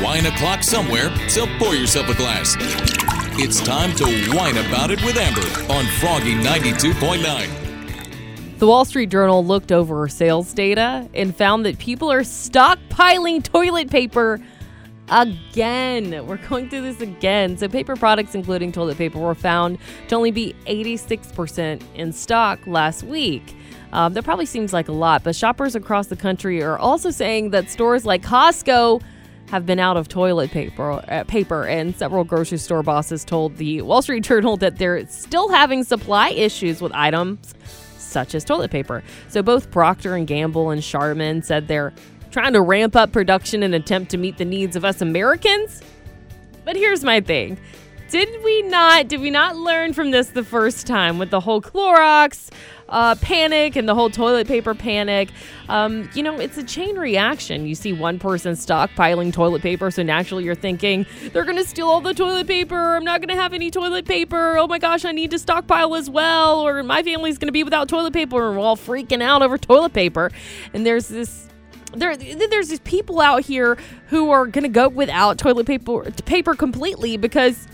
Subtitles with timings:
[0.00, 2.56] wine o'clock somewhere, so pour yourself a glass.
[3.38, 4.04] It's time to
[4.36, 5.40] whine about it with Amber
[5.72, 8.58] on Froggy 92.9.
[8.58, 13.90] The Wall Street Journal looked over sales data and found that people are stockpiling toilet
[13.90, 14.38] paper
[15.08, 16.26] again.
[16.26, 17.56] We're going through this again.
[17.56, 19.78] So, paper products, including toilet paper, were found
[20.08, 23.56] to only be 86% in stock last week.
[23.92, 27.50] Um, that probably seems like a lot, but shoppers across the country are also saying
[27.50, 29.02] that stores like Costco
[29.52, 33.82] have been out of toilet paper, uh, paper, and several grocery store bosses told the
[33.82, 37.54] Wall Street Journal that they're still having supply issues with items
[37.98, 39.04] such as toilet paper.
[39.28, 41.92] So both Procter and Gamble and Charmin said they're
[42.30, 45.82] trying to ramp up production in an attempt to meet the needs of us Americans.
[46.64, 47.58] But here's my thing.
[48.12, 51.62] Did we not did we not learn from this the first time with the whole
[51.62, 52.50] Clorox
[52.90, 55.30] uh, panic and the whole toilet paper panic?
[55.70, 57.64] Um, you know, it's a chain reaction.
[57.66, 62.02] You see one person stockpiling toilet paper, so naturally you're thinking they're gonna steal all
[62.02, 62.96] the toilet paper.
[62.96, 64.58] I'm not gonna have any toilet paper.
[64.58, 67.88] Oh my gosh, I need to stockpile as well, or my family's gonna be without
[67.88, 70.30] toilet paper, and we're all freaking out over toilet paper.
[70.74, 71.48] And there's this
[71.94, 73.78] there there's these people out here
[74.08, 77.66] who are going to go without toilet paper paper completely because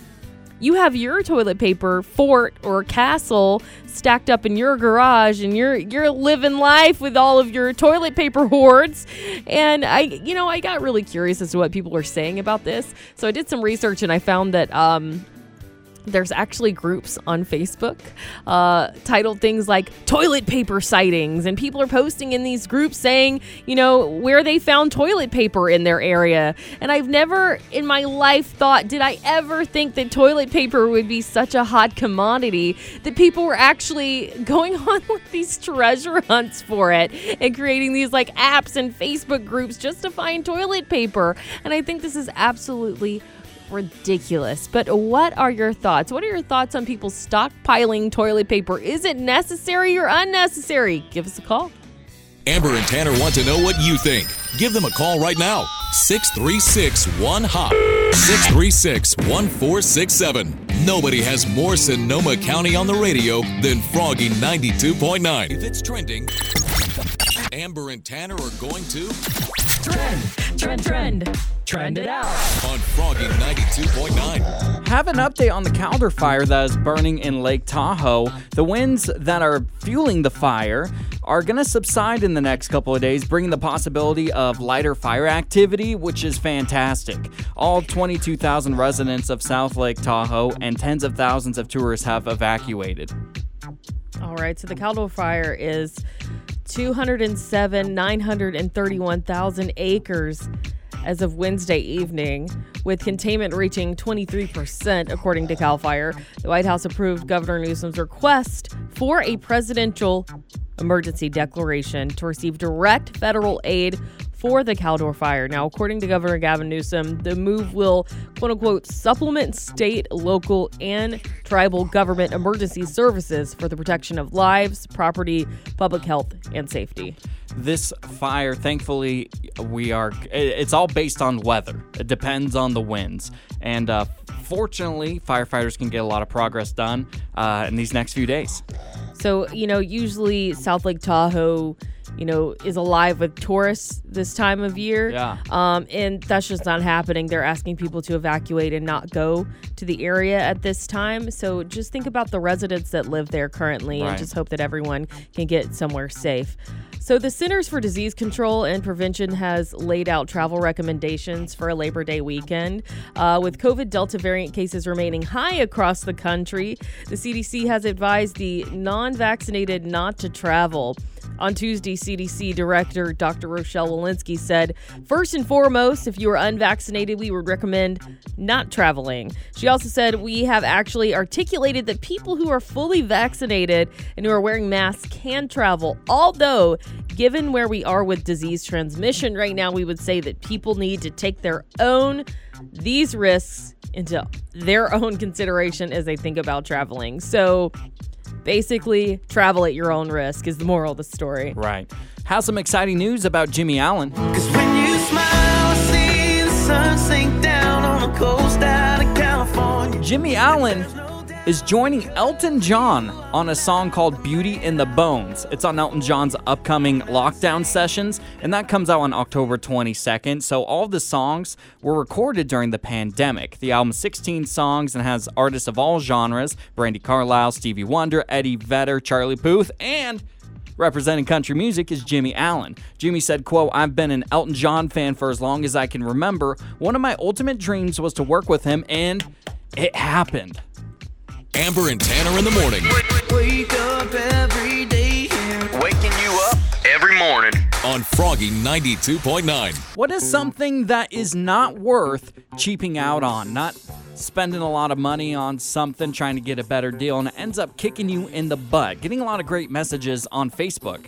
[0.60, 5.76] you have your toilet paper fort or castle stacked up in your garage and you're
[5.76, 9.06] you're living life with all of your toilet paper hoards.
[9.46, 12.64] And i you know i got really curious as to what people were saying about
[12.64, 12.94] this.
[13.14, 15.24] So i did some research and i found that um
[16.08, 17.98] there's actually groups on Facebook
[18.46, 23.40] uh, titled things like toilet paper sightings, and people are posting in these groups saying,
[23.66, 26.54] you know, where they found toilet paper in their area.
[26.80, 31.08] And I've never in my life thought, did I ever think that toilet paper would
[31.08, 36.62] be such a hot commodity that people were actually going on with these treasure hunts
[36.62, 41.36] for it and creating these like apps and Facebook groups just to find toilet paper.
[41.64, 43.22] And I think this is absolutely
[43.70, 44.69] ridiculous.
[44.69, 46.12] But what are your thoughts?
[46.12, 48.78] What are your thoughts on people stockpiling toilet paper?
[48.78, 51.04] Is it necessary or unnecessary?
[51.10, 51.70] Give us a call.
[52.47, 54.26] Amber and Tanner want to know what you think.
[54.56, 55.66] Give them a call right now.
[55.92, 57.72] 636 1 HOP.
[58.15, 60.66] 636 1467.
[60.87, 65.50] Nobody has more Sonoma County on the radio than Froggy 92.9.
[65.50, 66.26] If it's trending,
[67.58, 69.08] Amber and Tanner are going to
[69.82, 70.22] Trend,
[70.56, 72.26] trend, trend, trend it out.
[72.64, 74.86] on Froggy 92.9.
[74.86, 78.28] Have an update on the Caldor fire that is burning in Lake Tahoe.
[78.50, 80.88] The winds that are fueling the fire
[81.24, 84.94] are going to subside in the next couple of days, bringing the possibility of lighter
[84.94, 87.18] fire activity, which is fantastic.
[87.56, 93.12] All 22,000 residents of South Lake Tahoe and tens of thousands of tourists have evacuated.
[94.22, 95.96] All right, so the Caldor fire is
[96.64, 100.48] 207, 931,000 acres
[101.04, 102.48] as of Wednesday evening,
[102.84, 106.14] with containment reaching 23%, according to CAL FIRE.
[106.42, 110.26] The White House approved Governor Newsom's request for a presidential
[110.80, 113.98] emergency declaration to receive direct federal aid
[114.38, 115.49] for the Caldor fire.
[115.49, 118.06] Now, according to Governor Gavin Newsom, the move will,
[118.38, 124.87] quote unquote, supplement state, local, and tribal government emergency services for the protection of lives,
[124.87, 125.47] property,
[125.77, 127.16] public health, and safety.
[127.56, 130.12] This fire, thankfully, we are.
[130.31, 131.82] It's all based on weather.
[131.98, 134.04] It depends on the winds, and uh,
[134.44, 138.62] fortunately, firefighters can get a lot of progress done uh, in these next few days.
[139.15, 141.77] So, you know, usually South Lake Tahoe,
[142.18, 145.10] you know, is alive with tourists this time of year.
[145.10, 145.38] Yeah.
[145.50, 147.26] Um, and that's just not happening.
[147.26, 149.46] They're asking people to evacuate and not go
[149.76, 151.30] to the area at this time.
[151.30, 155.06] So just think about the residents that live there currently and just hope that everyone
[155.34, 156.56] can get somewhere safe.
[157.08, 161.74] So, the Centers for Disease Control and Prevention has laid out travel recommendations for a
[161.74, 162.82] Labor Day weekend.
[163.16, 166.76] Uh, with COVID Delta variant cases remaining high across the country,
[167.08, 170.96] the CDC has advised the non vaccinated not to travel.
[171.38, 173.49] On Tuesday, CDC Director Dr.
[173.49, 174.75] Rochelle Walensky said,
[175.06, 178.01] First and foremost, if you are unvaccinated, we would recommend
[178.36, 179.30] not traveling.
[179.57, 184.33] She also said, We have actually articulated that people who are fully vaccinated and who
[184.33, 186.77] are wearing masks can travel, although,
[187.09, 191.03] given where we are with disease transmission right now, we would say that people need
[191.03, 192.24] to take their own
[192.72, 197.21] these risks into their own consideration as they think about traveling.
[197.21, 197.72] So
[198.44, 201.52] basically, travel at your own risk is the moral of the story.
[201.54, 201.90] Right.
[202.24, 204.10] Have some exciting news about Jimmy Allen.
[204.10, 209.16] Cause when you smile, I see the sun sink down on the coast out of
[209.16, 210.00] California.
[210.02, 210.84] Jimmy Allen
[211.48, 215.47] is joining Elton John on a song called Beauty in the Bones.
[215.50, 220.42] It's on Elton John's upcoming lockdown sessions, and that comes out on October 22nd.
[220.42, 223.59] So, all the songs were recorded during the pandemic.
[223.60, 228.56] The album's 16 songs and has artists of all genres Brandi Carlile, Stevie Wonder, Eddie
[228.56, 230.22] Vedder, Charlie Puth, and
[230.77, 232.77] representing country music is Jimmy Allen.
[232.98, 236.04] Jimmy said, quote, I've been an Elton John fan for as long as I can
[236.04, 236.59] remember.
[236.78, 239.24] One of my ultimate dreams was to work with him, and
[239.78, 240.60] it happened.
[241.59, 242.84] Amber and Tanner in the morning
[243.34, 245.27] Wake up every day.
[245.81, 247.53] Waking you up every morning.
[247.84, 249.77] on Froggy 92.9.
[249.97, 253.53] What is something that is not worth cheaping out on?
[253.53, 253.77] Not
[254.15, 257.35] spending a lot of money on something, trying to get a better deal, and it
[257.37, 259.00] ends up kicking you in the butt.
[259.00, 261.07] Getting a lot of great messages on Facebook.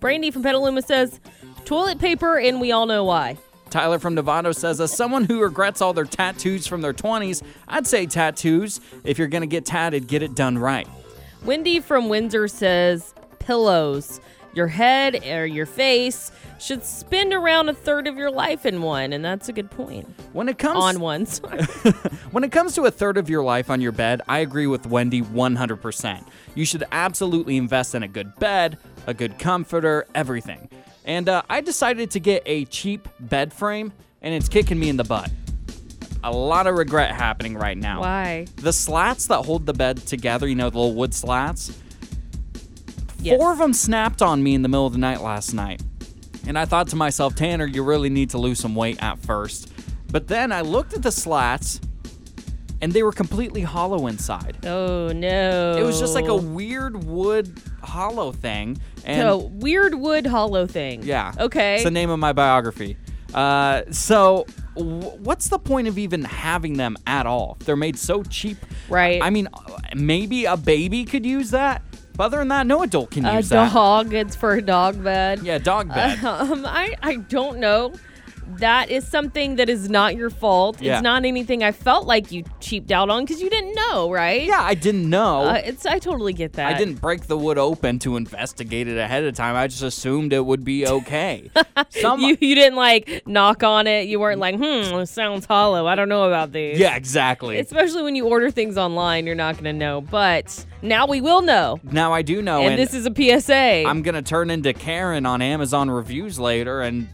[0.00, 1.20] Brandy from Petaluma says
[1.66, 3.36] toilet paper, and we all know why.
[3.72, 7.86] Tyler from Novato says, as someone who regrets all their tattoos from their 20s, I'd
[7.86, 8.80] say tattoos.
[9.02, 10.86] If you're going to get tatted, get it done right.
[11.42, 14.20] Wendy from Windsor says pillows.
[14.52, 16.30] Your head or your face
[16.60, 20.06] should spend around a third of your life in one, and that's a good point.
[20.34, 21.24] When it comes On one.
[21.24, 21.62] Sorry.
[22.30, 24.86] When it comes to a third of your life on your bed, I agree with
[24.86, 26.26] Wendy 100%.
[26.54, 28.76] You should absolutely invest in a good bed,
[29.06, 30.68] a good comforter, everything.
[31.04, 34.96] And uh, I decided to get a cheap bed frame, and it's kicking me in
[34.96, 35.30] the butt.
[36.24, 38.00] A lot of regret happening right now.
[38.00, 38.46] Why?
[38.56, 41.76] The slats that hold the bed together, you know, the little wood slats,
[43.20, 43.38] Yes.
[43.38, 45.80] four of them snapped on me in the middle of the night last night.
[46.46, 49.72] And I thought to myself, Tanner, you really need to lose some weight at first.
[50.10, 51.80] But then I looked at the slats,
[52.82, 54.58] and they were completely hollow inside.
[54.66, 55.76] Oh no!
[55.78, 58.78] It was just like a weird wood hollow thing.
[59.04, 61.02] And So, weird wood hollow thing.
[61.02, 61.76] yeah, Okay.
[61.76, 62.96] It's the name of my biography.
[63.34, 64.44] Uh, so,
[64.76, 67.56] w- what's the point of even having them at all?
[67.64, 68.58] They're made so cheap.
[68.88, 69.20] Right.
[69.22, 71.82] I mean, uh, maybe a baby could use that.
[72.14, 73.70] But other than that, no adult can a use that.
[73.70, 74.12] A dog.
[74.12, 75.40] It's for a dog bed.
[75.42, 76.18] Yeah, dog bed.
[76.24, 77.92] Um, I I don't know.
[78.58, 80.80] That is something that is not your fault.
[80.80, 80.94] Yeah.
[80.94, 84.42] It's not anything I felt like you cheaped out on because you didn't know, right?
[84.44, 85.42] yeah, I didn't know.
[85.42, 86.74] Uh, it's I totally get that.
[86.74, 89.56] I didn't break the wood open to investigate it ahead of time.
[89.56, 91.50] I just assumed it would be okay.
[91.90, 94.06] Some, You you didn't like knock on it.
[94.08, 95.86] You weren't like, hmm, sounds hollow.
[95.86, 96.78] I don't know about these.
[96.78, 97.58] yeah, exactly.
[97.58, 100.00] Especially when you order things online, you're not gonna know.
[100.00, 101.80] But now we will know.
[101.84, 103.84] now I do know, and this is a PSA.
[103.86, 107.08] I'm gonna turn into Karen on Amazon reviews later, and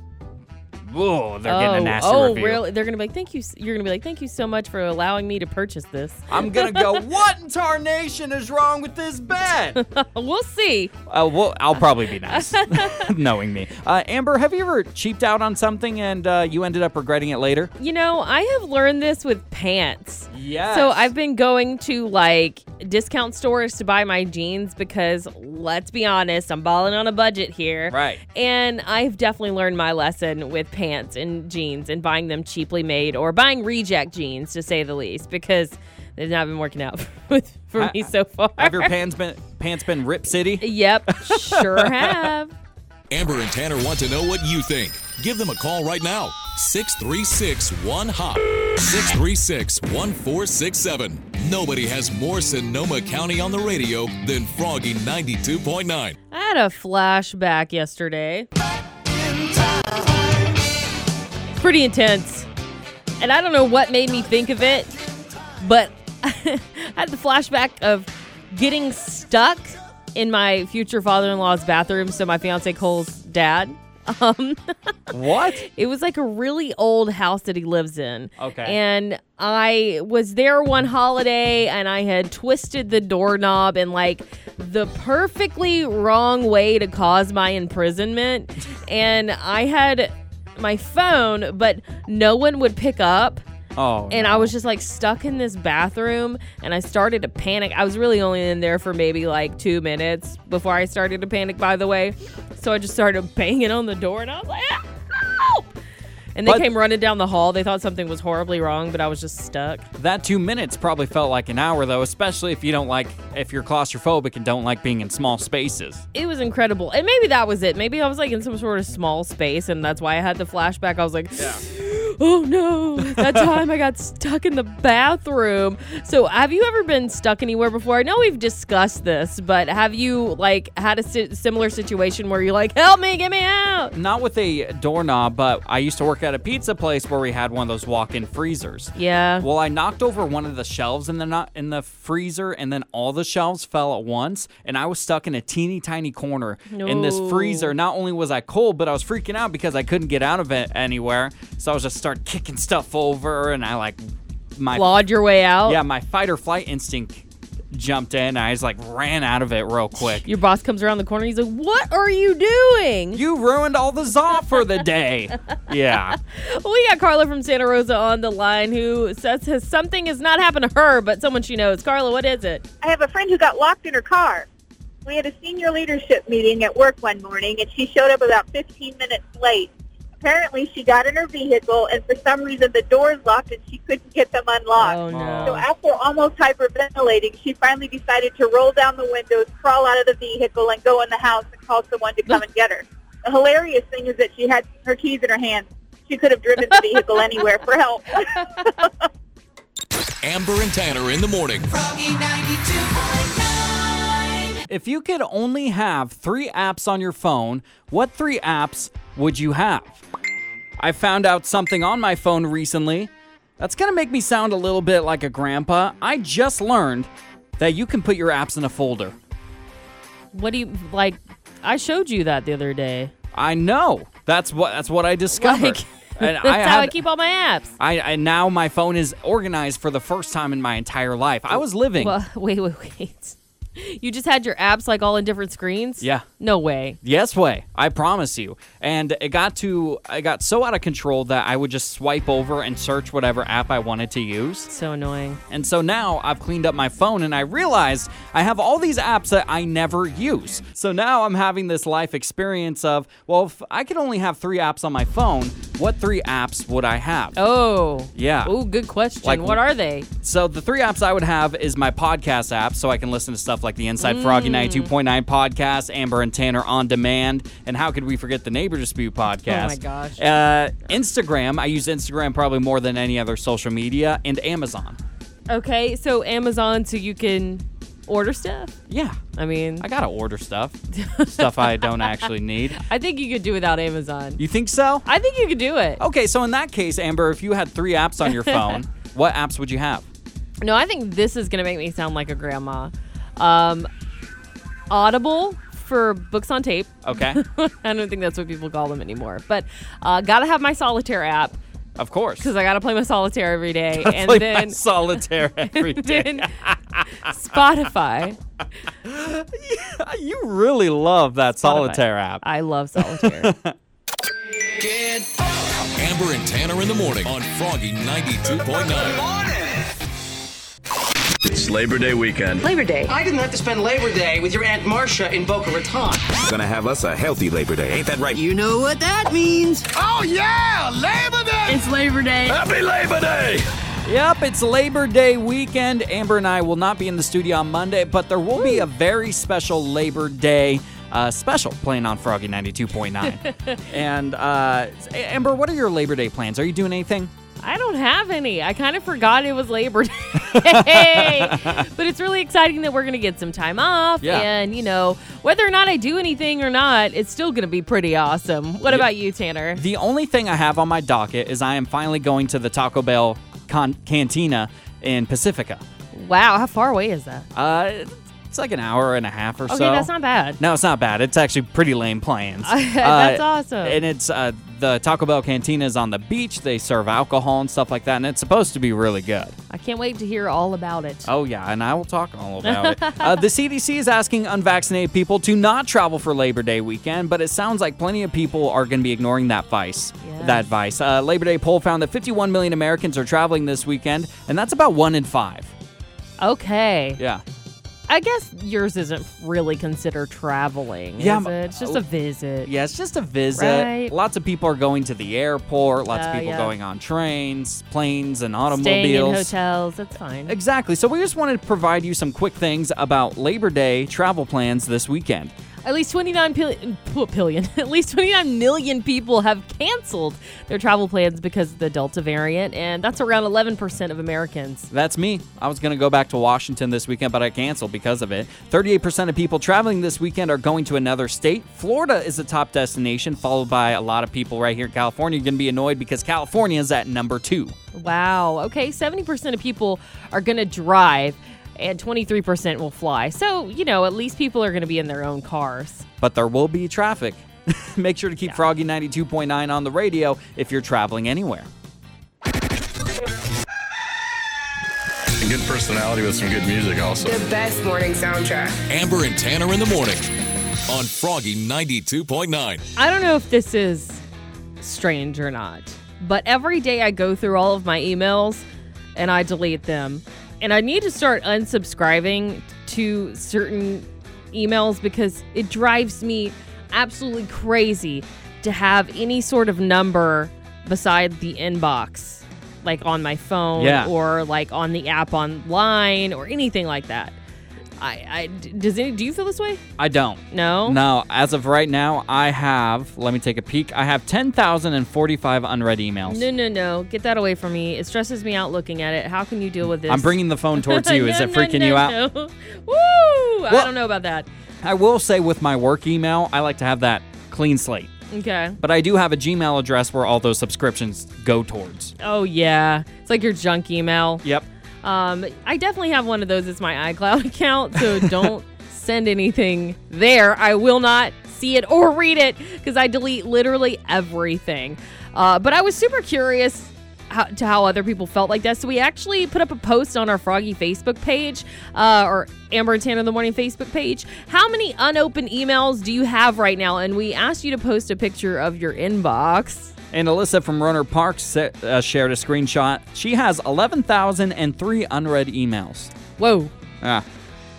[0.92, 2.44] whoa, they're getting a oh, nasty oh, review.
[2.44, 2.70] really?
[2.70, 3.42] They're gonna be like, thank you.
[3.56, 6.14] You're gonna be like, thank you so much for allowing me to purchase this.
[6.30, 6.98] I'm gonna go.
[7.08, 9.86] What in tarnation is wrong with this bed?
[10.14, 10.90] we'll see.
[11.08, 12.54] uh, well, I'll probably be nice,
[13.16, 13.66] knowing me.
[13.86, 17.30] Uh, Amber, have you ever cheaped out on something and uh, you ended up regretting
[17.30, 17.70] it later?
[17.80, 20.28] You know, I have learned this with pants.
[20.36, 20.76] Yes.
[20.76, 26.04] So I've been going to like discount stores to buy my jeans because let's be
[26.04, 27.90] honest, I'm balling on a budget here.
[27.90, 28.18] Right.
[28.36, 33.16] And I've definitely learned my lesson with pants and jeans and buying them cheaply made
[33.16, 35.76] or buying reject jeans to say the least because
[36.14, 38.50] they've not been working out with, for Ha- me so far.
[38.58, 40.56] Have your pants been pants been Rip City?
[40.62, 42.56] Yep, sure have.
[43.10, 44.92] Amber and Tanner want to know what you think.
[45.22, 46.30] Give them a call right now.
[46.58, 48.36] 636 1 HOP.
[48.78, 51.18] 636 1467.
[51.50, 55.90] Nobody has more Sonoma County on the radio than Froggy 92.9.
[55.90, 58.46] I had a flashback yesterday.
[61.58, 62.46] It's pretty intense.
[63.20, 64.86] And I don't know what made me think of it,
[65.66, 65.90] but
[66.22, 66.60] I
[66.94, 68.06] had the flashback of
[68.54, 69.58] getting stuck
[70.14, 72.12] in my future father in law's bathroom.
[72.12, 73.76] So, my fiance Cole's dad.
[74.20, 74.54] Um,
[75.10, 75.52] What?
[75.76, 78.30] it was like a really old house that he lives in.
[78.40, 78.62] Okay.
[78.64, 84.22] And I was there one holiday and I had twisted the doorknob in like
[84.58, 88.68] the perfectly wrong way to cause my imprisonment.
[88.86, 90.12] and I had
[90.60, 93.40] my phone, but no one would pick up.
[93.76, 94.08] Oh.
[94.10, 97.72] And I was just like stuck in this bathroom and I started to panic.
[97.76, 101.28] I was really only in there for maybe like two minutes before I started to
[101.28, 102.12] panic, by the way.
[102.56, 104.84] So I just started banging on the door and I was like, "Ah!
[106.38, 107.52] And they But- came running down the hall.
[107.52, 109.80] They thought something was horribly wrong, but I was just stuck.
[110.02, 113.52] That two minutes probably felt like an hour though, especially if you don't like if
[113.52, 116.06] you're claustrophobic and don't like being in small spaces.
[116.14, 116.90] It was incredible.
[116.92, 117.76] And maybe that was it.
[117.76, 120.36] Maybe I was like in some sort of small space and that's why I had
[120.38, 120.98] the flashback.
[120.98, 121.28] I was like,
[122.20, 125.76] oh no, that time I got stuck in the bathroom.
[126.04, 127.98] So, have you ever been stuck anywhere before?
[127.98, 132.42] I know we've discussed this, but have you like had a si- similar situation where
[132.42, 133.96] you're like, help me, get me out?
[133.96, 137.32] Not with a doorknob, but I used to work at a pizza place where we
[137.32, 138.90] had one of those walk-in freezers.
[138.96, 139.40] Yeah.
[139.40, 142.72] Well, I knocked over one of the shelves in the not in the freezer, and
[142.72, 146.10] then all the shelves fell at once, and I was stuck in a teeny tiny
[146.10, 147.72] corner in this freezer.
[147.74, 150.40] Not only was I cold, but I was freaking out because I couldn't get out
[150.40, 151.30] of it anywhere.
[151.58, 153.98] So I was just start kicking stuff over, and I like
[154.58, 155.70] my Clawed your way out.
[155.70, 157.24] yeah my fight or flight instinct
[157.76, 158.36] jumped in.
[158.36, 160.26] I just like ran out of it real quick.
[160.26, 161.26] Your boss comes around the corner.
[161.26, 165.28] He's like, "What are you doing?" You ruined all the za for the day.
[165.70, 166.16] Yeah.
[166.64, 170.40] we got Carla from Santa Rosa on the line who says has, something has not
[170.40, 171.82] happened to her, but someone she knows.
[171.82, 172.68] Carla, what is it?
[172.82, 174.48] I have a friend who got locked in her car.
[175.06, 178.48] We had a senior leadership meeting at work one morning, and she showed up about
[178.50, 179.70] 15 minutes late.
[180.20, 183.78] Apparently, she got in her vehicle, and for some reason, the doors locked, and she
[183.78, 184.98] couldn't get them unlocked.
[184.98, 185.10] Oh
[185.46, 190.06] So after almost hyperventilating, she finally decided to roll down the windows, crawl out of
[190.06, 192.82] the vehicle, and go in the house and call someone to come and get her.
[193.24, 195.66] The hilarious thing is that she had her keys in her hand.
[196.08, 198.02] She could have driven the vehicle anywhere for help.
[200.24, 201.62] Amber and Tanner in the morning.
[204.68, 209.52] If you could only have three apps on your phone, what three apps would you
[209.52, 209.82] have?
[210.80, 213.08] I found out something on my phone recently
[213.56, 215.92] that's gonna make me sound a little bit like a grandpa.
[216.02, 217.06] I just learned
[217.58, 219.12] that you can put your apps in a folder.
[220.32, 221.14] What do you like?
[221.62, 223.10] I showed you that the other day.
[223.34, 224.06] I know.
[224.26, 225.78] That's what that's what I discovered.
[225.78, 225.84] Like,
[226.20, 227.70] and that's I how I keep all my apps.
[227.80, 231.40] I, I now my phone is organized for the first time in my entire life.
[231.44, 232.06] I was living.
[232.06, 233.36] Well, wait, wait, wait.
[234.00, 236.02] You just had your apps like all in different screens?
[236.02, 236.20] Yeah.
[236.38, 236.98] No way.
[237.02, 238.56] Yes way, I promise you.
[238.80, 242.28] And it got to I got so out of control that I would just swipe
[242.28, 244.58] over and search whatever app I wanted to use.
[244.58, 245.36] So annoying.
[245.50, 248.98] And so now I've cleaned up my phone and I realized I have all these
[248.98, 250.62] apps that I never use.
[250.74, 254.58] So now I'm having this life experience of, well, if I could only have 3
[254.58, 255.46] apps on my phone,
[255.78, 257.34] what 3 apps would I have?
[257.36, 258.06] Oh.
[258.14, 258.44] Yeah.
[258.46, 259.22] Oh, good question.
[259.24, 260.04] Like- what are they?
[260.20, 263.32] So the three apps I would have is my podcast app, so I can listen
[263.34, 267.90] to stuff like the Inside Froggy 92.9 podcast, Amber and Tanner on demand, and how
[267.90, 269.64] could we forget the Neighbor Dispute podcast?
[269.64, 270.20] Oh my gosh.
[270.20, 274.96] Uh, Instagram, I use Instagram probably more than any other social media, and Amazon.
[275.50, 277.58] Okay, so Amazon, so you can
[278.06, 278.70] order stuff.
[278.88, 280.72] Yeah, I mean, I gotta order stuff,
[281.26, 282.76] stuff I don't actually need.
[282.90, 284.34] I think you could do without Amazon.
[284.38, 285.02] You think so?
[285.06, 286.00] I think you could do it.
[286.00, 288.84] Okay, so in that case, Amber, if you had three apps on your phone,
[289.14, 290.04] what apps would you have?
[290.62, 292.90] No, I think this is gonna make me sound like a grandma.
[293.40, 293.86] Um,
[294.90, 296.86] Audible for books on tape.
[297.06, 297.34] Okay,
[297.84, 299.38] I don't think that's what people call them anymore.
[299.48, 299.64] But
[300.02, 301.52] uh, gotta have my solitaire app
[301.96, 302.38] of course.
[302.38, 306.22] because I gotta play my solitaire every day, and Play my then solitaire every day.
[306.22, 306.40] then
[307.26, 308.36] Spotify.
[310.20, 311.60] you really love that Spotify.
[311.60, 312.40] solitaire app.
[312.44, 313.54] I love solitaire.
[316.00, 319.67] Amber and Tanner in the morning on Froggy 92.9.
[321.68, 322.62] It's Labor Day weekend.
[322.62, 323.06] Labor Day.
[323.08, 326.14] I didn't have to spend Labor Day with your Aunt Marcia in Boca Raton.
[326.48, 328.34] Gonna have us a healthy Labor Day, ain't that right?
[328.34, 329.84] You know what that means.
[329.94, 331.66] Oh yeah, Labor Day!
[331.74, 332.46] It's Labor Day.
[332.46, 333.58] Happy Labor Day!
[334.08, 336.10] Yep, it's Labor Day weekend.
[336.10, 338.78] Amber and I will not be in the studio on Monday, but there will be
[338.78, 340.80] a very special Labor Day
[341.12, 343.78] uh, special playing on Froggy 92.9.
[343.92, 346.58] and uh, Amber, what are your Labor Day plans?
[346.58, 347.28] Are you doing anything?
[347.62, 348.62] I don't have any.
[348.62, 350.10] I kind of forgot it was Labor Day.
[350.52, 354.22] but it's really exciting that we're going to get some time off.
[354.22, 354.40] Yeah.
[354.40, 357.68] And, you know, whether or not I do anything or not, it's still going to
[357.68, 358.80] be pretty awesome.
[358.80, 359.76] What about you, Tanner?
[359.76, 362.70] The only thing I have on my docket is I am finally going to the
[362.70, 363.36] Taco Bell
[363.68, 364.68] con- Cantina
[365.02, 365.78] in Pacifica.
[366.26, 367.44] Wow, how far away is that?
[367.56, 368.04] Uh,
[368.58, 369.84] it's like an hour and a half or Okay, so.
[369.84, 370.60] Okay, that's not bad.
[370.60, 371.20] No, it's not bad.
[371.20, 372.62] It's actually pretty lame plans.
[372.68, 373.86] That's awesome.
[373.86, 374.50] And it's uh,
[374.80, 376.62] the Taco Bell cantina is on the beach.
[376.62, 379.46] They serve alcohol and stuff like that, and it's supposed to be really good.
[379.70, 381.24] I can't wait to hear all about it.
[381.28, 383.20] Oh yeah, and I will talk all about it.
[383.20, 387.40] Uh, the CDC is asking unvaccinated people to not travel for Labor Day weekend, but
[387.40, 390.12] it sounds like plenty of people are going to be ignoring that advice.
[390.26, 390.46] Yeah.
[390.46, 391.00] That advice.
[391.00, 394.72] Uh, Labor Day poll found that 51 million Americans are traveling this weekend, and that's
[394.72, 395.64] about one in five.
[396.42, 397.16] Okay.
[397.18, 397.40] Yeah.
[398.10, 401.20] I guess yours isn't really considered traveling.
[401.20, 401.50] Yeah, is it?
[401.66, 402.68] It's just a visit.
[402.68, 403.84] Yeah, it's just a visit.
[403.84, 404.10] Right.
[404.10, 406.06] Lots of people are going to the airport.
[406.06, 406.56] Lots of Uh, people yeah.
[406.56, 408.82] going on trains, planes, and automobiles.
[408.84, 409.96] Staying in hotels.
[409.96, 410.50] That's fine.
[410.50, 410.94] Exactly.
[410.94, 414.86] So we just wanted to provide you some quick things about Labor Day travel plans
[414.86, 415.50] this weekend.
[415.84, 416.96] At least 29 billion,
[417.32, 420.34] billion, at least 29 million people have canceled
[420.66, 424.88] their travel plans because of the Delta variant, and that's around 11% of Americans.
[424.90, 425.40] That's me.
[425.60, 428.32] I was going to go back to Washington this weekend, but I canceled because of
[428.32, 428.46] it.
[428.70, 431.64] 38% of people traveling this weekend are going to another state.
[431.74, 435.38] Florida is the top destination, followed by a lot of people right here in California.
[435.38, 437.68] You're going to be annoyed because California is at number two.
[438.02, 438.60] Wow.
[438.60, 439.98] Okay, 70% of people
[440.32, 441.34] are going to drive
[441.78, 443.28] and 23% will fly.
[443.28, 446.04] So, you know, at least people are going to be in their own cars.
[446.20, 447.34] But there will be traffic.
[447.96, 451.64] Make sure to keep Froggy 92.9 on the radio if you're traveling anywhere.
[455.40, 457.28] And good personality with some good music also.
[457.28, 458.68] The best morning soundtrack.
[458.90, 460.16] Amber and Tanner in the morning
[460.90, 462.96] on Froggy 92.9.
[462.96, 464.10] I don't know if this is
[464.80, 465.82] strange or not,
[466.26, 468.62] but every day I go through all of my emails
[469.16, 470.22] and I delete them.
[470.60, 474.04] And I need to start unsubscribing to certain
[474.52, 476.52] emails because it drives me
[476.92, 478.24] absolutely crazy
[478.62, 480.50] to have any sort of number
[480.88, 482.42] beside the inbox,
[482.84, 484.06] like on my phone Yeah.
[484.08, 487.32] or like on the app online or anything like that.
[488.00, 489.78] I, I does any, do you feel this way?
[489.98, 490.38] I don't.
[490.52, 490.90] No.
[490.90, 493.92] No, as of right now, I have, let me take a peek.
[493.94, 496.38] I have 10,045 unread emails.
[496.38, 497.04] No, no, no.
[497.04, 497.96] Get that away from me.
[497.96, 499.26] It stresses me out looking at it.
[499.26, 500.10] How can you deal with this?
[500.10, 501.26] I'm bringing the phone towards you.
[501.26, 502.34] Is it no, freaking no, you out?
[502.34, 502.48] no.
[502.86, 503.66] Woo!
[503.66, 504.46] I don't know about that.
[504.82, 508.08] I will say with my work email, I like to have that clean slate.
[508.32, 508.76] Okay.
[508.80, 512.14] But I do have a Gmail address where all those subscriptions go towards.
[512.22, 513.02] Oh yeah.
[513.20, 514.40] It's like your junk email.
[514.44, 514.64] Yep.
[515.08, 519.96] Um, I definitely have one of those as my iCloud account, so don't send anything
[520.10, 520.54] there.
[520.58, 524.98] I will not see it or read it because I delete literally everything.
[525.32, 526.86] Uh, but I was super curious
[527.30, 528.76] how, to how other people felt like that.
[528.76, 532.92] So we actually put up a post on our Froggy Facebook page, uh, or Amber
[532.92, 534.26] and Tanner in the Morning Facebook page.
[534.48, 536.98] How many unopened emails do you have right now?
[536.98, 539.94] And we asked you to post a picture of your inbox.
[540.12, 543.00] And Alyssa from Rohnert Park sa- uh, shared a screenshot.
[543.14, 546.10] She has 11,003 unread emails.
[546.38, 546.68] Whoa.
[547.02, 547.24] Ah,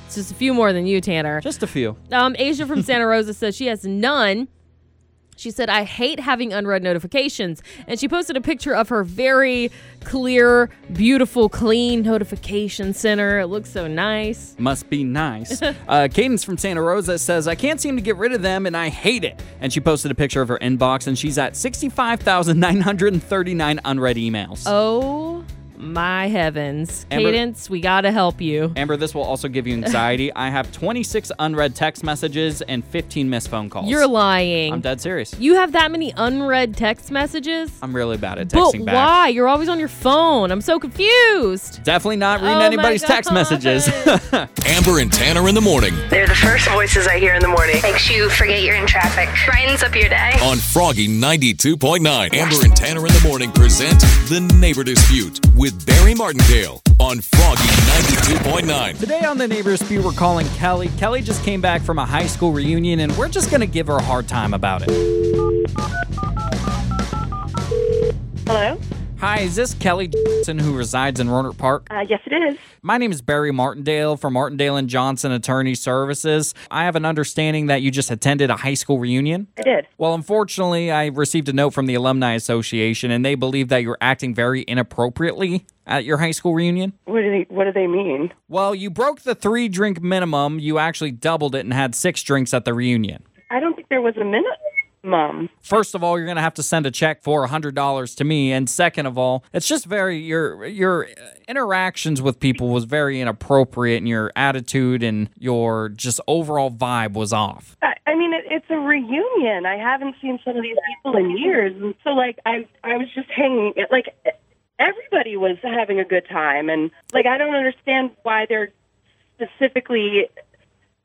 [0.06, 1.42] It's just a few more than you, Tanner.
[1.42, 1.96] just a few.
[2.12, 4.48] Um, Asia from Santa Rosa says she has none.
[5.40, 7.64] She said, I hate having unread notifications.
[7.88, 9.72] And she posted a picture of her very
[10.04, 13.40] clear, beautiful, clean notification center.
[13.40, 14.54] It looks so nice.
[14.60, 15.62] Must be nice.
[15.62, 18.76] uh, Cadence from Santa Rosa says, I can't seem to get rid of them and
[18.76, 19.42] I hate it.
[19.62, 24.64] And she posted a picture of her inbox and she's at 65,939 unread emails.
[24.66, 25.46] Oh
[25.80, 27.06] my heavens.
[27.10, 28.74] Amber- Cadence, we got to help you.
[28.76, 30.32] Amber, this will also give you anxiety.
[30.36, 33.90] I have 26 unread text messages and 15 missed phone calls.
[33.90, 34.74] You're lying.
[34.74, 35.34] I'm dead serious.
[35.40, 37.72] You have that many unread text messages?
[37.82, 38.96] I'm really bad at But texting back.
[38.96, 39.28] why?
[39.30, 40.52] You're always on your phone.
[40.52, 41.82] I'm so confused.
[41.84, 43.88] Definitely not oh reading Oh anybody's text messages.
[44.66, 47.78] Amber and Tanner in the morning They're the first voices I hear in the morning.
[47.82, 49.30] Makes you forget you're in traffic.
[49.46, 50.34] Brightens up your day.
[50.42, 52.34] on Froggy 92.9.
[52.34, 54.00] Amber and Tanner in the morning present
[54.30, 59.00] The Neighbor Dispute with Barry Martindale on Froggy 92.9.
[59.00, 60.90] Today on the Neighbors Dispute, we're calling Kelly.
[60.98, 63.88] Kelly just came back from a high school reunion, and we're just going to give
[63.88, 64.90] her a hard time about it.
[68.46, 68.80] Hello?
[69.20, 71.88] Hi, is this Kelly Johnson who resides in Rohnert Park?
[71.92, 72.58] Uh, yes, it is.
[72.82, 76.54] My name is Barry Martindale from Martindale and Johnson Attorney Services.
[76.72, 79.48] I have an understanding that you just attended a high school reunion.
[79.58, 79.88] I did.
[79.98, 83.98] Well, unfortunately, I received a note from the Alumni Association, and they believe that you're
[84.00, 86.94] acting very inappropriately at your high school reunion.
[87.04, 88.32] What do they What do they mean?
[88.48, 90.60] Well, you broke the three drink minimum.
[90.60, 93.24] You actually doubled it and had six drinks at the reunion.
[93.52, 94.46] I don't think there was a minute,
[95.04, 95.50] Mom.
[95.62, 98.52] First of all, you're going to have to send a check for $100 to me,
[98.52, 101.08] and second of all, it's just very your your
[101.48, 107.32] interactions with people was very inappropriate and your attitude and your just overall vibe was
[107.34, 107.78] off.
[107.82, 109.66] I, I mean, it, it's a reunion.
[109.66, 113.08] I haven't seen some of these people in years, and so like I I was
[113.14, 113.74] just hanging.
[113.92, 114.16] Like
[114.80, 118.72] everybody was having a good time, and like I don't understand why they're
[119.36, 120.30] specifically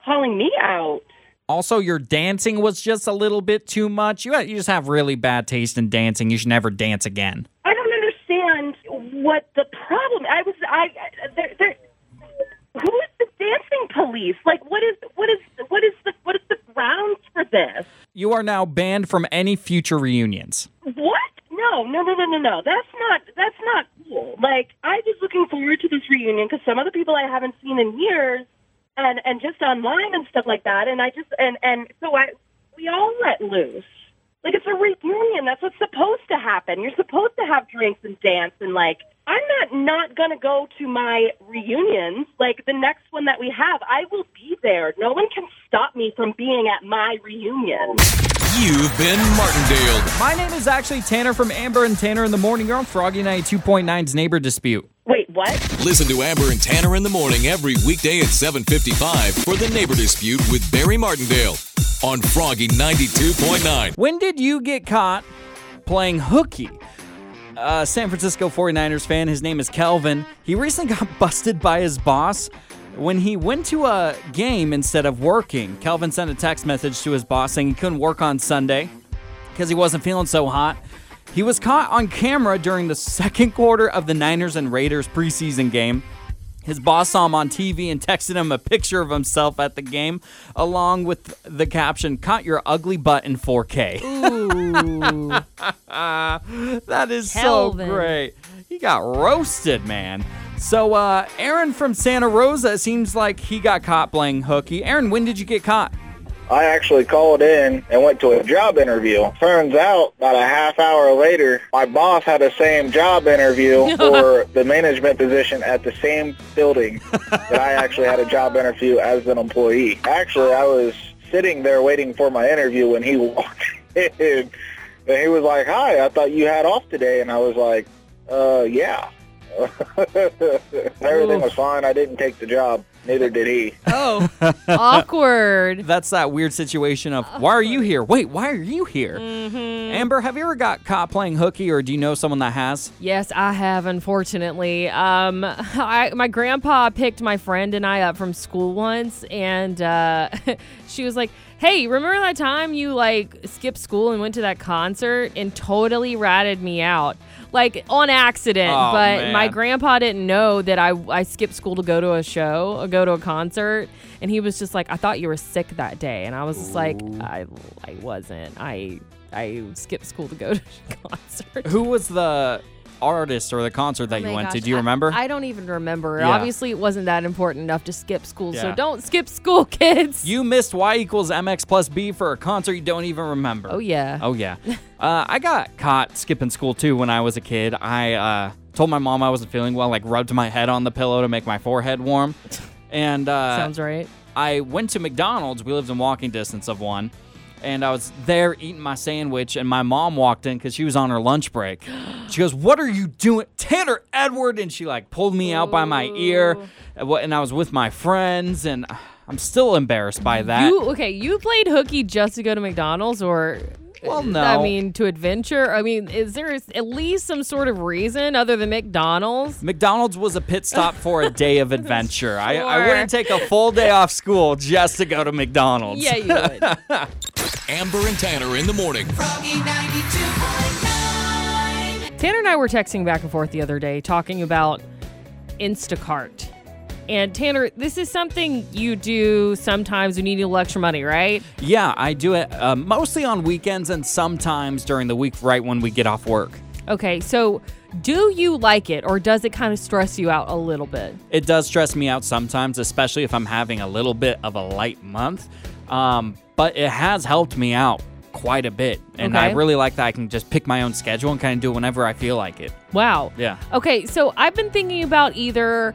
[0.04, 1.02] calling me out.
[1.48, 4.24] Also, your dancing was just a little bit too much.
[4.24, 6.30] You you just have really bad taste in dancing.
[6.30, 7.46] You should never dance again.
[7.66, 8.76] I don't understand
[9.22, 10.24] what the problem.
[10.30, 10.88] I was I
[11.36, 11.76] there there.
[12.72, 14.36] Who is the dancing police?
[14.46, 17.86] Like, what is what is what is the what is the grounds for this?
[18.14, 20.68] You are now banned from any future reunions.
[20.82, 21.20] What?
[21.50, 22.62] No, no, no, no, no, no.
[22.64, 23.20] That's not.
[23.36, 24.36] That's not cool.
[24.42, 27.54] Like I was looking forward to this reunion because some of the people I haven't
[27.62, 28.46] seen in years,
[28.96, 30.88] and and just online and stuff like that.
[30.88, 32.28] And I just and and so I
[32.76, 33.84] we all let loose.
[34.42, 35.46] Like it's a reunion.
[35.46, 36.82] That's what's supposed to happen.
[36.82, 40.88] You're supposed to have drinks and dance and like I'm not not gonna go to
[40.88, 42.26] my reunions.
[42.38, 44.92] Like the next one that we have, I will be there.
[44.98, 47.96] No one can stop me from being at my reunion.
[48.60, 50.02] You've been Martindale.
[50.20, 52.68] My name is actually Tanner from Amber and Tanner in the Morning.
[52.68, 54.88] You're on Froggy 92.9's Neighbor Dispute.
[55.06, 55.52] Wait, what?
[55.84, 59.94] Listen to Amber and Tanner in the morning every weekday at 7:55 for the Neighbor
[59.94, 61.56] Dispute with Barry Martindale
[62.02, 63.92] on Froggy 92.9.
[63.96, 65.22] When did you get caught
[65.84, 66.70] playing hooky?
[67.54, 70.24] Uh, San Francisco 49ers fan, his name is Kelvin.
[70.42, 72.48] He recently got busted by his boss
[72.96, 75.76] when he went to a game instead of working.
[75.78, 78.88] Kelvin sent a text message to his boss saying he couldn't work on Sunday
[79.52, 80.78] because he wasn't feeling so hot.
[81.34, 85.68] He was caught on camera during the second quarter of the Niners and Raiders preseason
[85.72, 86.04] game.
[86.62, 89.82] His boss saw him on TV and texted him a picture of himself at the
[89.82, 90.20] game,
[90.54, 94.00] along with the caption, Caught your ugly butt in 4K.
[94.02, 95.28] Ooh.
[96.86, 97.88] that is Kelvin.
[97.88, 98.34] so great.
[98.68, 100.24] He got roasted, man.
[100.56, 104.84] So, uh, Aaron from Santa Rosa it seems like he got caught playing hooky.
[104.84, 105.92] Aaron, when did you get caught?
[106.50, 109.30] I actually called in and went to a job interview.
[109.40, 114.44] Turns out, about a half hour later, my boss had the same job interview for
[114.52, 119.26] the management position at the same building that I actually had a job interview as
[119.26, 119.98] an employee.
[120.04, 120.94] Actually, I was
[121.30, 123.64] sitting there waiting for my interview when he walked
[123.96, 124.50] in.
[125.06, 127.20] And he was like, hi, I thought you had off today.
[127.20, 127.86] And I was like,
[128.30, 129.08] uh, yeah.
[131.00, 131.84] Everything was fine.
[131.84, 132.84] I didn't take the job.
[133.06, 133.74] Neither did he.
[133.86, 134.28] Oh,
[134.68, 135.86] awkward.
[135.86, 138.02] That's that weird situation of, why are you here?
[138.02, 139.18] Wait, why are you here?
[139.18, 142.90] Amber, have you ever got caught playing hooky or do you know someone that has?
[143.00, 144.88] Yes, I have, unfortunately.
[144.88, 150.30] Um, I, my grandpa picked my friend and I up from school once, and uh,
[150.88, 151.30] she was like,
[151.64, 156.14] Hey, remember that time you like skipped school and went to that concert and totally
[156.14, 157.16] ratted me out?
[157.52, 159.32] Like on accident, Oh, but man.
[159.32, 162.86] my grandpa didn't know that I, I skipped school to go to a show, or
[162.86, 163.88] go to a concert,
[164.20, 166.58] and he was just like, "I thought you were sick that day," and I was
[166.58, 167.46] just like, "I,
[167.82, 168.60] I wasn't.
[168.60, 169.00] I,
[169.32, 172.60] I skipped school to go to a concert." Who was the
[173.04, 174.60] artist or the concert that Oh you went to?
[174.60, 175.12] Do you I- remember?
[175.14, 176.18] I, don't even remember.
[176.18, 176.30] Yeah.
[176.30, 180.24] Obviously, it wasn't that important enough to skip school, so don't skip school, kids.
[180.24, 183.68] you missed Y equals MX plus B for a concert you don't even remember.
[183.70, 184.18] oh yeah.
[184.22, 184.56] Oh yeah.
[185.00, 187.74] uh, I got caught skipping school too when I was a kid.
[187.80, 190.90] I uh, told my mom I wasn't feeling well, like rubbed my head on the
[190.90, 192.34] pillow to make my forehead warm.
[192.90, 194.08] And uh, Sounds right.
[194.36, 195.64] I went to McDonald's.
[195.64, 197.10] We lived in walking distance of one.
[197.64, 200.96] And I was there eating my sandwich, and my mom walked in because she was
[200.96, 201.82] on her lunch break.
[202.28, 205.84] She goes, "What are you doing, Tanner Edward?" And she like pulled me out by
[205.86, 206.58] my ear,
[206.96, 208.96] and I was with my friends, and uh,
[209.26, 210.68] I'm still embarrassed by that.
[210.68, 211.10] You okay?
[211.10, 213.60] You played hooky just to go to McDonald's, or
[214.02, 214.42] Well, no.
[214.42, 215.72] I mean to adventure.
[215.72, 219.62] I mean, is there at least some sort of reason other than McDonald's?
[219.62, 222.38] McDonald's was a pit stop for a day of adventure.
[222.38, 226.04] I, I wouldn't take a full day off school just to go to McDonald's.
[226.04, 226.34] Yeah, you
[226.90, 227.08] would.
[227.68, 229.06] Amber and Tanner in the morning.
[232.18, 234.82] Tanner and I were texting back and forth the other day talking about
[235.60, 236.50] Instacart.
[237.08, 241.04] And Tanner, this is something you do sometimes when you need a little extra money,
[241.04, 241.42] right?
[241.58, 245.80] Yeah, I do it uh, mostly on weekends and sometimes during the week right when
[245.80, 246.50] we get off work.
[246.88, 247.62] Okay, so
[248.02, 251.14] do you like it or does it kind of stress you out a little bit?
[251.30, 254.62] It does stress me out sometimes, especially if I'm having a little bit of a
[254.62, 255.48] light month.
[255.88, 259.00] Um, but it has helped me out quite a bit.
[259.18, 261.62] And I really like that I can just pick my own schedule and kind of
[261.62, 262.72] do it whenever I feel like it.
[262.92, 263.32] Wow.
[263.38, 263.58] Yeah.
[263.72, 265.94] Okay, so I've been thinking about either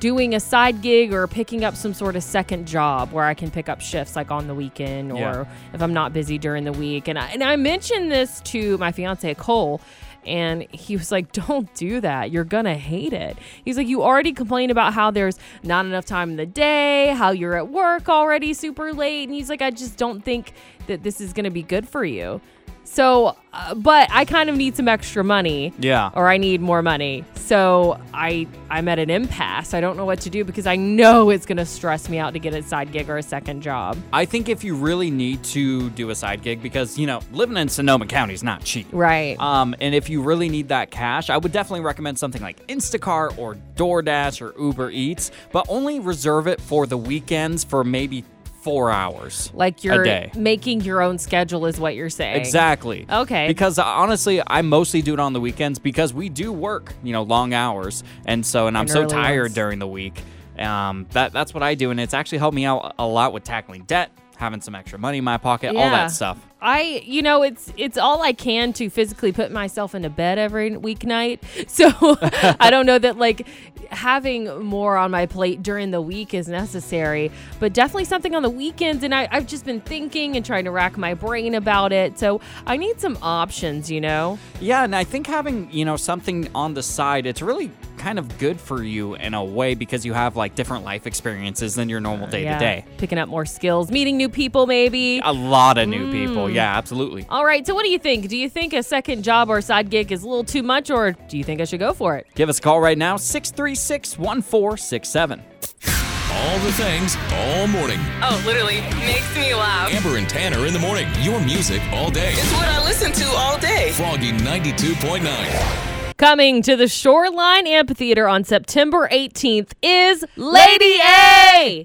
[0.00, 3.52] doing a side gig or picking up some sort of second job where I can
[3.52, 5.44] pick up shifts like on the weekend or Yeah.
[5.72, 7.06] if I'm not busy during the week.
[7.06, 9.80] And I, and I mentioned this to my fiance Cole
[10.26, 12.30] and he was like, "Don't do that.
[12.30, 16.04] You're going to hate it." He's like, "You already complain about how there's not enough
[16.04, 19.70] time in the day, how you're at work already super late." And he's like, "I
[19.70, 20.52] just don't think
[20.86, 22.40] that this is going to be good for you."
[22.84, 26.10] So, uh, but I kind of need some extra money Yeah.
[26.14, 27.24] or I need more money.
[27.36, 29.74] So I I'm at an impasse.
[29.74, 32.38] I don't know what to do because I know it's gonna stress me out to
[32.38, 33.96] get a side gig or a second job.
[34.12, 37.56] I think if you really need to do a side gig, because, you know, living
[37.56, 38.86] in Sonoma County is not cheap.
[38.92, 39.38] Right.
[39.40, 43.36] Um, and if you really need that cash, I would definitely recommend something like Instacart
[43.38, 48.24] or DoorDash or Uber Eats, but only reserve it for the weekends for maybe
[48.62, 49.50] four hours.
[49.54, 50.30] like you're a day.
[50.36, 52.36] making your own schedule is what you're saying.
[52.36, 53.06] Exactly.
[53.10, 53.48] Okay.
[53.48, 57.12] Because uh, honestly, I mostly do it on the weekends because we do work, you
[57.12, 59.54] know, long hours, and so and I'm so tired ones.
[59.54, 60.22] during the week.
[60.58, 63.44] Um, that that's what I do, and it's actually helped me out a lot with
[63.44, 66.38] tackling debt having some extra money in my pocket, all that stuff.
[66.60, 70.70] I, you know, it's it's all I can to physically put myself into bed every
[70.70, 71.40] weeknight.
[71.72, 71.90] So
[72.60, 73.46] I don't know that like
[73.90, 78.50] having more on my plate during the week is necessary, but definitely something on the
[78.50, 79.02] weekends.
[79.02, 82.18] And I, I've just been thinking and trying to rack my brain about it.
[82.18, 84.38] So I need some options, you know.
[84.60, 88.36] Yeah, and I think having, you know, something on the side, it's really kind of
[88.38, 92.00] good for you in a way because you have like different life experiences than your
[92.00, 92.84] normal day to day.
[92.98, 95.20] Picking up more skills, meeting new people, maybe.
[95.22, 96.48] A lot of new people.
[96.48, 96.54] Mm.
[96.54, 97.26] Yeah, absolutely.
[97.28, 98.28] All right, so what do you think?
[98.28, 101.12] Do you think a second job or side gig is a little too much, or
[101.12, 102.26] do you think I should go for it?
[102.34, 103.16] Give us a call right now
[103.74, 105.42] 636 1467.
[106.34, 107.98] All the things all morning.
[108.22, 109.92] Oh, literally makes me laugh.
[109.92, 111.06] Amber and Tanner in the morning.
[111.20, 112.32] Your music all day.
[112.32, 113.92] It's what I listen to all day.
[113.92, 116.16] Froggy 92.9.
[116.16, 121.84] Coming to the Shoreline Amphitheater on September 18th is Lady A.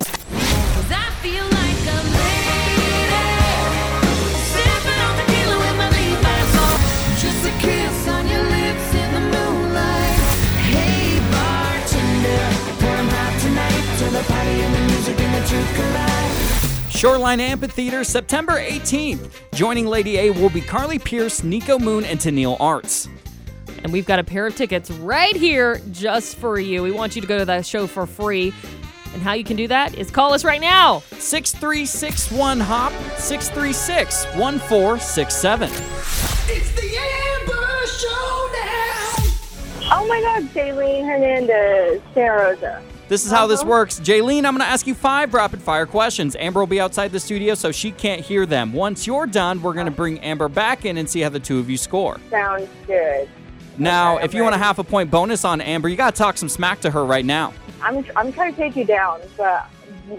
[16.98, 19.30] Shoreline Amphitheater, September 18th.
[19.54, 23.08] Joining Lady A will be Carly Pearce, Niko Moon, and Tenille Arts.
[23.84, 26.82] And we've got a pair of tickets right here just for you.
[26.82, 28.52] We want you to go to that show for free.
[29.14, 31.00] And how you can do that is call us right now.
[31.20, 35.70] 6361 HOP 636 1467.
[35.70, 39.32] It's the Amber Showdown.
[39.92, 42.84] Oh my God, Jaylene Hernandez, Santa Rosa.
[43.10, 43.70] This is how this Uh-huh.
[43.70, 44.00] works.
[44.00, 46.36] Jaylene, I'm going to ask you five rapid fire questions.
[46.38, 48.74] Amber will be outside the studio so she can't hear them.
[48.74, 51.60] Once you're done, we're going to bring Amber back in and see how the two
[51.60, 52.18] of you score.
[52.30, 53.30] Sounds good.
[53.78, 54.66] Now, Okay, if I'm you want a ready.
[54.66, 57.24] half a point bonus on Amber, you got to talk some smack to her right
[57.26, 57.54] now.
[57.82, 59.68] I'm I'm trying to take you down, but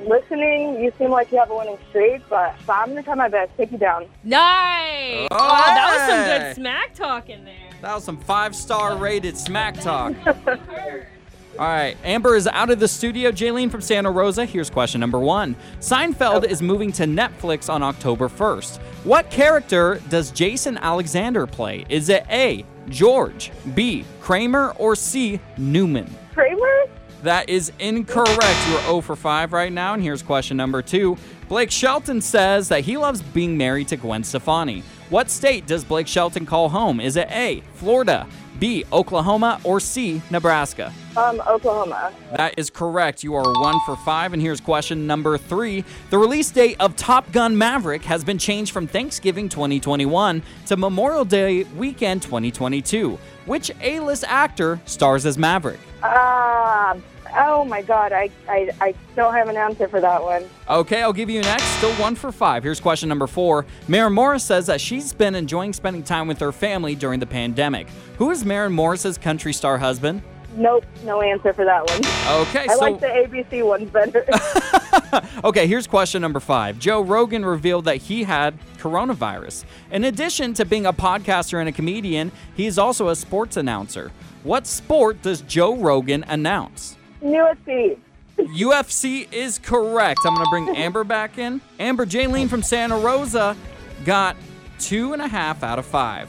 [0.06, 2.22] listening, you seem like you have a winning streak.
[2.30, 3.50] But, but I'm gonna try my best.
[3.56, 4.06] Take you down.
[4.22, 5.26] Nice.
[5.30, 6.38] Oh, Oh, that was some hey.
[6.46, 7.54] good smack talk in there.
[7.82, 10.14] That was some five star rated smack talk.
[11.58, 13.32] All right, Amber is out of the studio.
[13.32, 14.44] Jaylene from Santa Rosa.
[14.44, 18.76] Here's question number one Seinfeld is moving to Netflix on October 1st.
[19.02, 21.84] What character does Jason Alexander play?
[21.88, 26.08] Is it A, George, B, Kramer, or C, Newman?
[26.32, 26.84] Kramer?
[27.24, 28.68] That is incorrect.
[28.68, 29.94] You're 0 for 5 right now.
[29.94, 31.16] And here's question number two.
[31.48, 34.84] Blake Shelton says that he loves being married to Gwen Stefani.
[35.10, 37.00] What state does Blake Shelton call home?
[37.00, 38.28] Is it A, Florida,
[38.60, 40.92] B, Oklahoma, or C, Nebraska?
[41.18, 42.12] Um, Oklahoma.
[42.36, 43.24] That is correct.
[43.24, 44.32] You are one for five.
[44.32, 45.84] And here's question number three.
[46.10, 51.24] The release date of Top Gun Maverick has been changed from Thanksgiving 2021 to Memorial
[51.24, 53.18] Day weekend 2022.
[53.46, 55.80] Which A list actor stars as Maverick?
[56.04, 56.96] Ah,
[57.36, 60.44] oh my God, I, I I don't have an answer for that one.
[60.68, 61.64] Okay, I'll give you next.
[61.78, 62.62] Still one for five.
[62.62, 63.66] Here's question number four.
[63.88, 67.88] Maren Morris says that she's been enjoying spending time with her family during the pandemic.
[68.18, 70.22] Who is Maren Morris's country star husband?
[70.56, 71.98] Nope, no answer for that one.
[72.42, 74.26] Okay, I so like the ABC ones better.
[75.44, 76.78] okay, here's question number five.
[76.78, 79.64] Joe Rogan revealed that he had coronavirus.
[79.90, 84.10] In addition to being a podcaster and a comedian, he is also a sports announcer.
[84.42, 86.96] What sport does Joe Rogan announce?
[87.22, 87.98] UFC.
[88.38, 90.20] UFC is correct.
[90.24, 91.60] I'm going to bring Amber back in.
[91.78, 93.56] Amber Jaylene from Santa Rosa
[94.04, 94.36] got
[94.78, 96.28] two and a half out of five.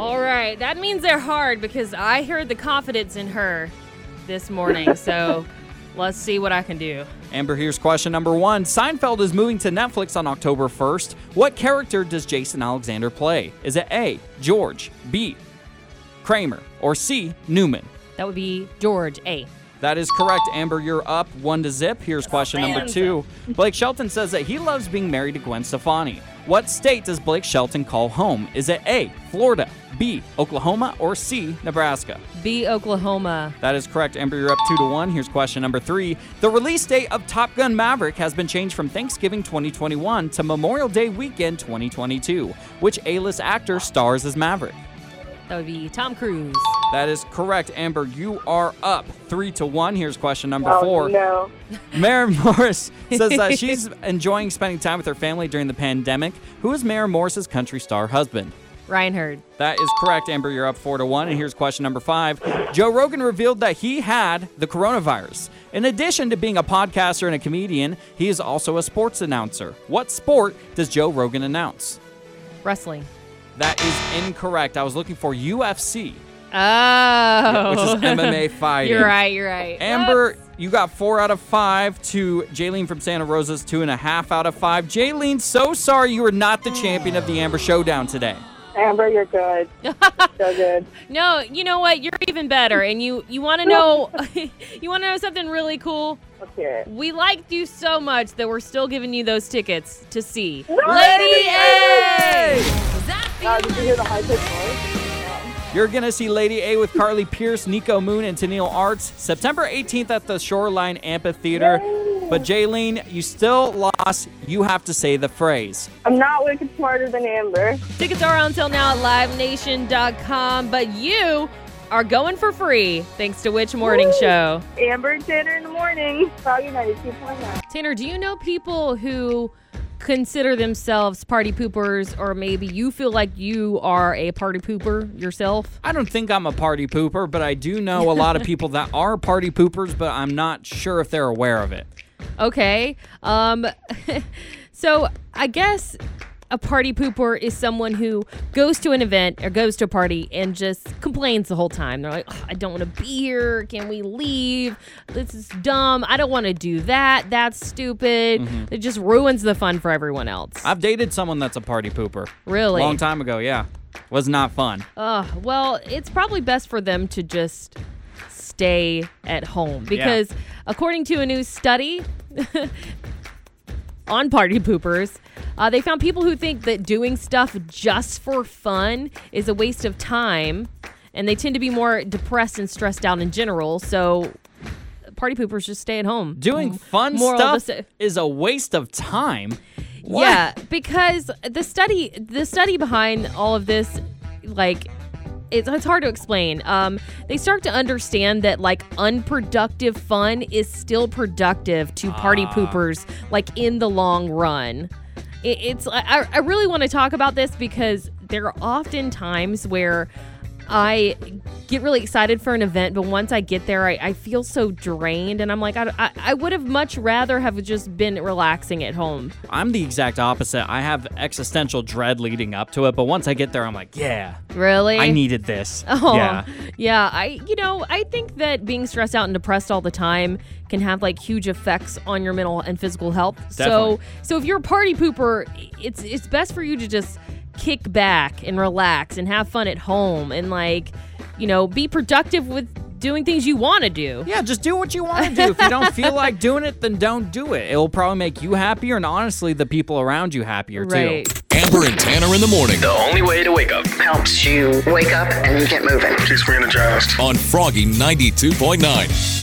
[0.00, 3.68] All right, that means they're hard because I heard the confidence in her
[4.26, 4.94] this morning.
[4.96, 5.44] So
[5.94, 7.04] let's see what I can do.
[7.32, 8.64] Amber, here's question number one.
[8.64, 11.12] Seinfeld is moving to Netflix on October 1st.
[11.34, 13.52] What character does Jason Alexander play?
[13.62, 15.36] Is it A, George, B,
[16.24, 17.86] Kramer, or C, Newman?
[18.16, 19.46] That would be George A.
[19.80, 20.42] That is correct.
[20.52, 22.00] Amber, you're up one to zip.
[22.02, 23.24] Here's question number two.
[23.48, 26.20] Blake Shelton says that he loves being married to Gwen Stefani.
[26.46, 28.48] What state does Blake Shelton call home?
[28.54, 32.18] Is it A, Florida, B, Oklahoma, or C, Nebraska?
[32.42, 32.66] B.
[32.66, 33.54] Oklahoma.
[33.60, 34.16] That is correct.
[34.16, 35.10] Amber, you're up two to one.
[35.10, 36.16] Here's question number three.
[36.40, 40.88] The release date of Top Gun Maverick has been changed from Thanksgiving 2021 to Memorial
[40.88, 42.48] Day weekend 2022.
[42.80, 44.74] Which A-list actor stars as Maverick?
[45.50, 46.54] That would be Tom Cruise.
[46.92, 48.04] That is correct, Amber.
[48.04, 49.96] You are up three to one.
[49.96, 51.08] Here's question number Oh, four.
[51.08, 51.50] no.
[51.96, 56.34] Maren Morris says that she's enjoying spending time with her family during the pandemic.
[56.62, 58.52] Who is Maren Morris's country star husband?
[58.86, 59.42] Ryan Hurd.
[59.58, 60.50] That is correct, Amber.
[60.50, 61.26] You're up four to one.
[61.26, 62.40] And here's question number five.
[62.72, 65.48] Joe Rogan revealed that he had the coronavirus.
[65.72, 69.74] In addition to being a podcaster and a comedian, he is also a sports announcer.
[69.88, 71.98] What sport does Joe Rogan announce?
[72.62, 73.04] Wrestling.
[73.60, 74.76] That is incorrect.
[74.78, 76.14] I was looking for UFC,
[76.52, 77.70] Oh.
[77.70, 78.92] which is MMA fighting.
[78.94, 79.76] You're right, you're right.
[79.82, 83.96] Amber, you got four out of five to Jaylene from Santa Rosa's two and a
[83.98, 84.86] half out of five.
[84.86, 88.36] Jaylene, so sorry you were not the champion of the Amber Showdown today.
[88.80, 89.68] Amber, you're good.
[89.82, 90.86] so good.
[91.08, 92.02] No, you know what?
[92.02, 92.82] You're even better.
[92.82, 96.18] And you you want to know you want to know something really cool?
[96.40, 96.88] Let's hear it.
[96.88, 101.48] We liked you so much that we're still giving you those tickets to see Lady
[101.48, 102.62] A.
[103.42, 105.74] Uh, did you hear the high pitched noise?
[105.74, 109.66] You're going to see Lady A with Carly Pearce, Niko Moon, and Tenille Arts September
[109.68, 111.78] 18th at the Shoreline Amphitheater.
[112.30, 114.28] But Jaylene, you still lost.
[114.46, 115.90] You have to say the phrase.
[116.04, 117.76] I'm not wicked smarter than Amber.
[117.98, 121.50] Tickets are on until now at livenation.com, but you
[121.90, 124.20] are going for free thanks to Which Morning Woo!
[124.20, 124.62] Show.
[124.78, 126.30] Amber Tanner in the morning.
[126.36, 127.62] Froggy 92.9.
[127.68, 129.50] Tanner, do you know people who
[129.98, 135.80] consider themselves party poopers, or maybe you feel like you are a party pooper yourself?
[135.82, 138.68] I don't think I'm a party pooper, but I do know a lot of people
[138.70, 141.86] that are party poopers, but I'm not sure if they're aware of it.
[142.40, 142.96] Okay.
[143.22, 143.66] Um
[144.72, 145.96] so I guess
[146.52, 150.28] a party pooper is someone who goes to an event or goes to a party
[150.32, 152.02] and just complains the whole time.
[152.02, 153.66] They're like, "Ugh, I don't want to be here.
[153.66, 154.76] Can we leave?
[155.08, 156.04] This is dumb.
[156.08, 157.26] I don't want to do that.
[157.30, 158.40] That's stupid.
[158.40, 158.66] Mhm.
[158.72, 160.54] It just ruins the fun for everyone else.
[160.64, 162.28] I've dated someone that's a party pooper.
[162.46, 162.82] Really?
[162.82, 163.66] Long time ago, yeah.
[164.10, 164.84] Was not fun.
[164.96, 167.76] Uh, well, it's probably best for them to just
[168.28, 170.30] stay at home because,
[170.66, 172.02] according to a new study
[174.08, 175.16] on party poopers,
[175.58, 179.84] uh, they found people who think that doing stuff just for fun is a waste
[179.84, 180.68] of time,
[181.14, 183.78] and they tend to be more depressed and stressed out in general.
[183.78, 184.32] So,
[185.16, 186.36] party poopers just stay at home.
[186.38, 189.52] Doing fun Moral of the stuff is a waste of time.
[190.02, 190.22] What?
[190.22, 194.00] Yeah, because the study the study behind all of this,
[194.42, 194.88] like
[195.50, 196.62] it's, it's hard to explain.
[196.64, 202.52] Um, they start to understand that like unproductive fun is still productive to party Ah.
[202.54, 204.88] poopers, like in the long run.
[205.42, 209.66] It, it's I, I really want to talk about this because there are often times
[209.66, 210.08] where
[210.70, 211.16] I
[211.66, 214.70] get really excited for an event, but once I get there, I, I feel so
[214.70, 218.82] drained, and I'm like, I, I, I would have much rather have just been relaxing
[218.84, 219.32] at home.
[219.50, 220.64] I'm the exact opposite.
[220.70, 223.96] I have existential dread leading up to it, but once I get there, I'm like,
[223.96, 224.98] yeah, Really?
[224.98, 225.84] I needed this.
[226.02, 226.44] Oh, Yeah.
[226.76, 227.10] yeah.
[227.12, 230.80] I, you know, I think that being stressed out and depressed all the time can
[230.80, 233.36] have like huge effects on your mental and physical health.
[233.56, 233.96] Definitely.
[233.96, 235.46] So, so if you're a party pooper,
[235.82, 237.18] it's it's best for you to just
[237.60, 240.90] kick back and relax and have fun at home and like,
[241.38, 242.68] you know, be productive with
[242.98, 244.24] doing things you want to do.
[244.26, 245.42] Yeah, just do what you want to do.
[245.52, 247.70] If you don't feel like doing it, then don't do it.
[247.70, 251.24] It'll probably make you happier and honestly the people around you happier Right.
[251.24, 251.40] too.
[251.52, 253.86] Amber and Tanner in the morning The only way to wake up.
[253.86, 256.16] Helps you wake up and get moving.
[256.26, 257.18] She's re-energized.
[257.20, 259.38] on Froggy 92.9.